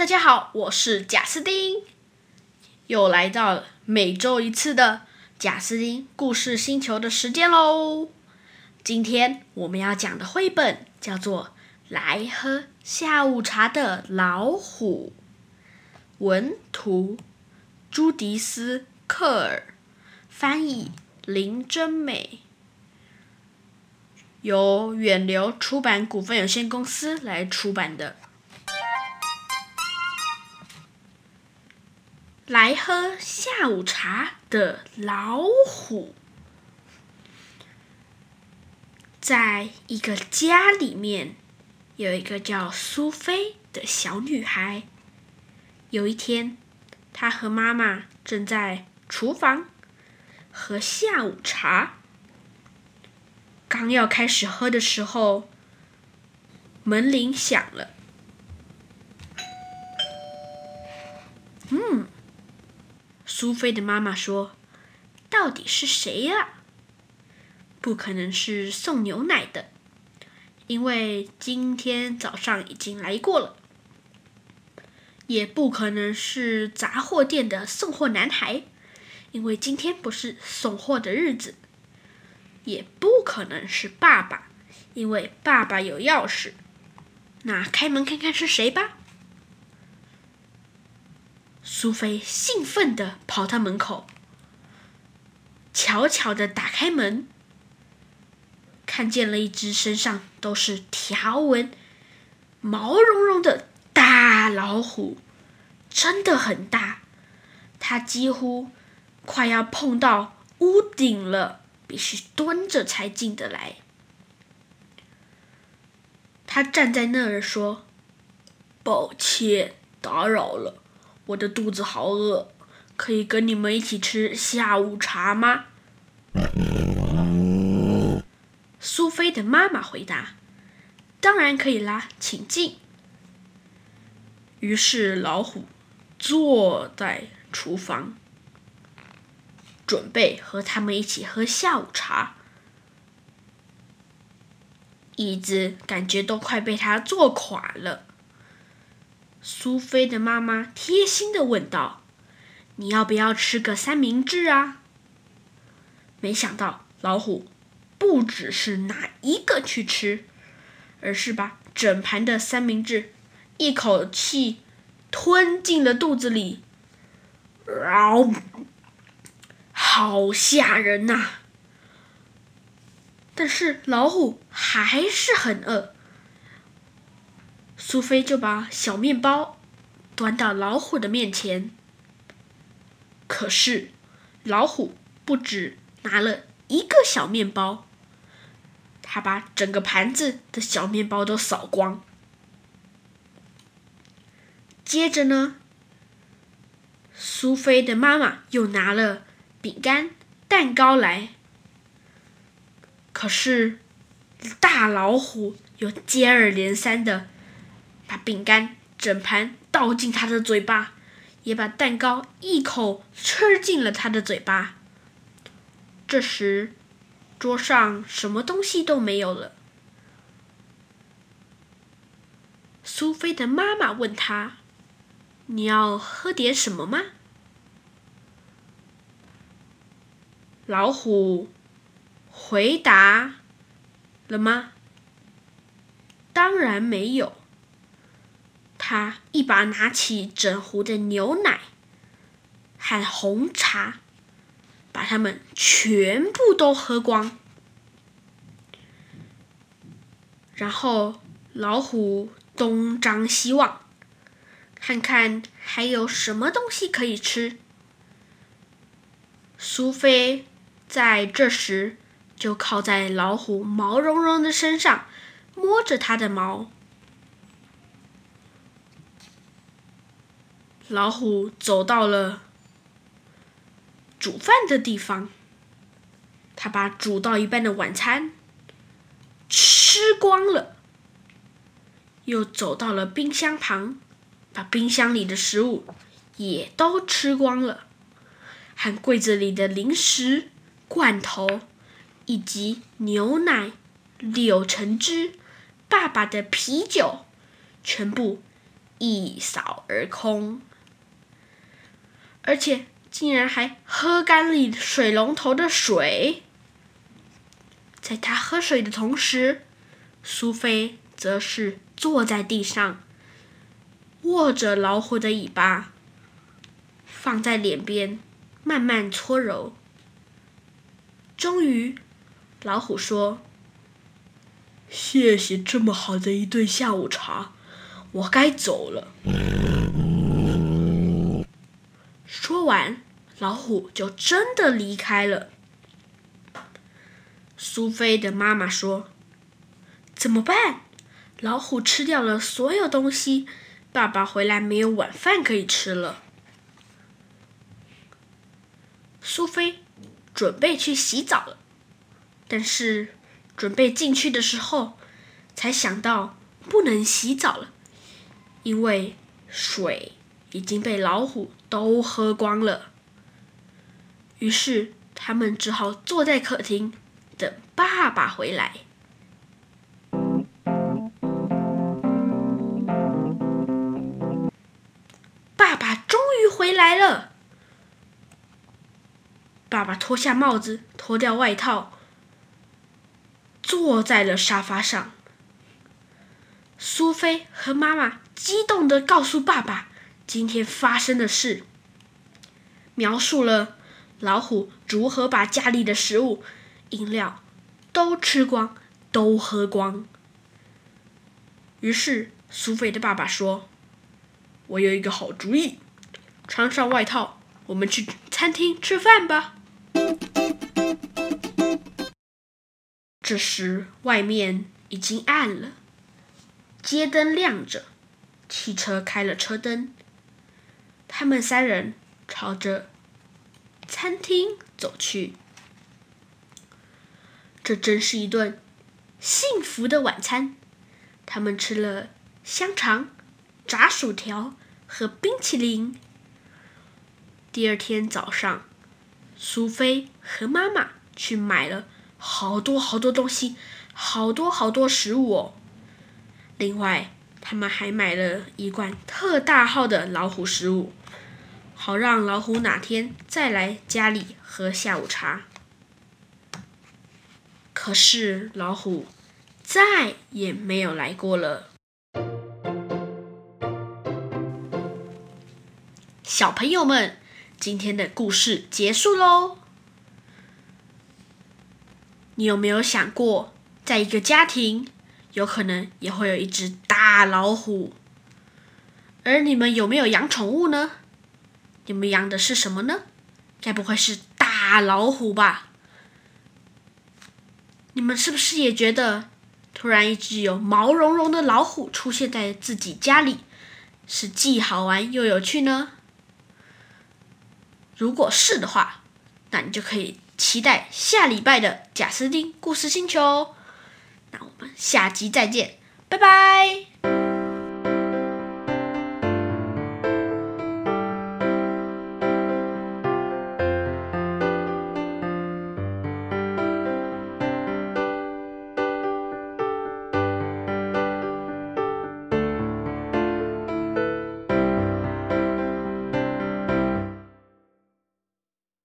[0.00, 1.82] 大家好，我是贾斯汀，
[2.86, 5.02] 又来到每周一次的
[5.38, 8.08] 贾斯汀故事星球的时间喽。
[8.82, 11.44] 今天我们要讲的绘本叫做
[11.90, 15.12] 《来喝下午茶的老虎》，
[16.24, 17.18] 文图
[17.90, 19.74] 朱迪斯·克尔，
[20.30, 20.92] 翻译
[21.26, 22.38] 林真美，
[24.40, 28.16] 由远流出版股份有限公司来出版的。
[32.50, 36.16] 来喝下午茶的老虎，
[39.20, 41.36] 在一个家里面，
[41.94, 44.82] 有一个叫苏菲的小女孩。
[45.90, 46.58] 有一天，
[47.12, 49.66] 她和妈妈正在厨房
[50.50, 52.00] 喝下午茶，
[53.68, 55.48] 刚要开始喝的时候，
[56.82, 57.90] 门铃响了。
[63.40, 64.54] 苏菲的妈妈说
[65.30, 66.60] ：“到底是谁呀？
[67.80, 69.70] 不可能是送牛奶的，
[70.66, 73.56] 因为今天早上已经来过了。
[75.26, 78.64] 也不可能是杂货店的送货男孩，
[79.32, 81.54] 因为今天不是送货的日子。
[82.66, 84.50] 也不可能是爸爸，
[84.92, 86.52] 因为爸爸有钥匙。
[87.44, 88.98] 那开门看看是谁吧。”
[91.62, 94.06] 苏菲兴奋地跑到门口，
[95.72, 97.28] 悄悄地打开门，
[98.86, 101.70] 看见了一只身上都是条纹、
[102.60, 105.18] 毛茸茸的大老虎，
[105.88, 107.00] 真的很大，
[107.78, 108.70] 它几乎
[109.24, 113.76] 快要碰到屋顶了，必须蹲着才进得来。
[116.46, 117.86] 他站在那儿说
[118.82, 120.82] ：“抱歉，打扰了。”
[121.26, 122.52] 我的肚子好饿，
[122.96, 125.66] 可以跟你们一起吃下午茶吗？
[128.80, 130.34] 苏菲的妈妈回答
[131.20, 132.76] ：“当然可以啦，请进。”
[134.60, 135.64] 于是老虎
[136.18, 138.14] 坐在厨房，
[139.86, 142.34] 准备和他们一起喝下午茶。
[145.16, 148.06] 椅子感觉都快被他坐垮了。
[149.42, 152.02] 苏菲的妈妈贴心的问道
[152.76, 154.82] ：“你要不要吃个三明治啊？”
[156.20, 157.46] 没想到老虎
[157.96, 160.24] 不只是拿一个去吃，
[161.00, 163.12] 而是把整盘的三明治
[163.56, 164.60] 一口气
[165.10, 166.62] 吞进了肚子里。
[167.66, 168.34] 嗷！
[169.72, 171.28] 好吓人呐！
[173.34, 175.94] 但是老虎还是很饿。
[177.90, 179.58] 苏菲就把小面包
[180.14, 181.72] 端到老虎的面前，
[183.26, 183.90] 可是
[184.44, 187.88] 老虎不止拿了一个小面包，
[189.02, 192.00] 他把整个盘子的小面包都扫光。
[194.84, 195.56] 接着呢，
[197.12, 199.24] 苏菲的妈妈又拿了
[199.60, 200.10] 饼干、
[200.46, 201.30] 蛋糕来，
[203.12, 203.80] 可是
[204.60, 207.26] 大老虎又接二连三的。
[208.10, 210.94] 把饼干整盘倒进他的嘴巴，
[211.44, 214.74] 也把蛋糕一口吃进了他的嘴巴。
[216.08, 216.72] 这时，
[217.38, 219.52] 桌上什么东西都没有了。
[222.82, 224.56] 苏菲的妈妈问他
[225.46, 227.00] ：“你要喝点什么吗？”
[230.66, 231.48] 老虎
[232.28, 233.36] 回答
[234.26, 234.72] 了吗？
[236.32, 237.39] 当然没有。
[238.92, 241.60] 他一把拿起整壶的牛奶
[242.76, 244.00] 和红茶，
[244.90, 247.38] 把它们全部都喝光。
[250.56, 251.20] 然后
[251.52, 253.80] 老虎东张西望，
[254.74, 257.58] 看看还有什么东西可以吃。
[259.56, 260.46] 苏菲
[260.88, 261.96] 在这时
[262.34, 265.06] 就靠在老虎毛茸茸的身上，
[265.54, 266.72] 摸着它的毛。
[270.90, 272.42] 老虎走到了
[274.18, 275.28] 煮饭的地方，
[276.56, 278.32] 他把煮到一半的晚餐
[279.48, 280.74] 吃光了，
[282.24, 284.00] 又走到了冰箱旁，
[284.52, 285.84] 把冰箱里的食物
[286.38, 287.84] 也都吃光了，
[288.74, 290.48] 和柜子里的零食、
[290.88, 291.60] 罐头
[292.26, 293.70] 以及牛奶、
[294.18, 295.34] 柳橙汁、
[295.88, 297.24] 爸爸的啤酒，
[297.84, 298.42] 全部
[298.98, 300.60] 一扫而空，
[302.50, 306.42] 而且竟然还喝干了水龙头的水。
[308.00, 309.64] 在他喝水的同时，
[310.24, 313.00] 苏菲则是坐在地上，
[314.22, 315.92] 握着老虎的尾巴，
[317.06, 318.18] 放在脸边，
[318.64, 319.72] 慢慢搓揉。
[321.36, 321.94] 终于，
[322.64, 323.40] 老虎说
[324.90, 327.52] ：“谢谢这么好的一顿下午茶，
[328.10, 329.06] 我该走了。”
[332.50, 333.00] 说完，
[333.38, 335.50] 老虎就真的离开了。
[337.56, 339.08] 苏菲的妈妈说
[340.16, 340.80] ：“怎么办？
[341.38, 343.46] 老虎吃掉了所有东西，
[343.92, 346.24] 爸爸回来没有晚饭可以吃了。”
[349.22, 349.78] 苏菲
[350.34, 351.56] 准备去洗澡了，
[352.48, 353.14] 但是
[353.56, 354.98] 准备进去的时候，
[355.54, 356.36] 才想到
[356.68, 357.70] 不能洗澡了，
[358.64, 359.14] 因为
[359.48, 360.14] 水
[360.52, 362.90] 已经被老虎都喝光了。
[364.38, 366.92] 于是他们只好坐在客厅。
[367.36, 368.74] 等爸爸回来，
[375.56, 377.32] 爸爸终于回来了。
[379.70, 381.92] 爸爸脱下帽子，脱掉外套，
[383.62, 385.12] 坐在了沙发上。
[386.76, 389.88] 苏菲和妈妈激动的告诉爸爸
[390.32, 391.64] 今天发生的事，
[392.94, 393.76] 描述了
[394.20, 396.44] 老虎如何把家里的食物。
[396.90, 397.42] 饮料
[397.92, 398.76] 都吃光，
[399.10, 400.06] 都喝光。
[401.80, 403.68] 于是苏菲的爸爸说
[404.68, 405.80] ：“我有一个好主意，
[406.46, 409.56] 穿上外套，我们去餐厅吃饭吧。”
[413.20, 415.72] 这时外面已经暗了，
[416.80, 417.86] 街灯亮着，
[418.48, 419.92] 汽车开了车灯，
[421.12, 421.92] 他们三人
[422.28, 422.88] 朝着
[423.88, 425.34] 餐厅走去。
[427.64, 428.58] 这真是一顿
[429.18, 430.54] 幸福的晚餐。
[431.26, 432.08] 他们吃了
[432.44, 433.10] 香肠、
[433.66, 434.54] 炸薯条
[434.86, 435.94] 和冰淇淋。
[437.52, 438.64] 第二天早上，
[439.36, 441.86] 苏菲和妈妈去买了
[442.16, 443.56] 好多好多东西，
[443.92, 445.54] 好多好多食物哦。
[446.56, 450.92] 另外，他们还买了一罐特大号的老虎食物，
[451.82, 455.44] 好让老虎哪天再来家里喝下午茶。
[457.72, 459.06] 可是老虎
[459.62, 461.70] 再也没有来过了。
[466.22, 467.16] 小朋友们，
[467.58, 469.56] 今天的故事结束喽。
[472.34, 473.54] 你有没有想过，
[473.86, 474.86] 在一个家庭，
[475.32, 477.94] 有可能也会有一只大老虎？
[479.24, 480.90] 而你们有没有养宠物呢？
[481.90, 483.00] 你们养的是什么呢？
[483.60, 485.70] 该不会是大老虎吧？
[487.94, 489.28] 你们是不是也觉得，
[489.74, 493.38] 突然一只有毛茸茸的老虎出现在自己家里，
[494.06, 495.88] 是既好玩又有趣呢？
[497.96, 499.02] 如果是的话，
[499.50, 503.56] 那你就可以期待下礼拜的贾斯汀故事星球。
[504.30, 507.19] 那我们下集再见，拜拜。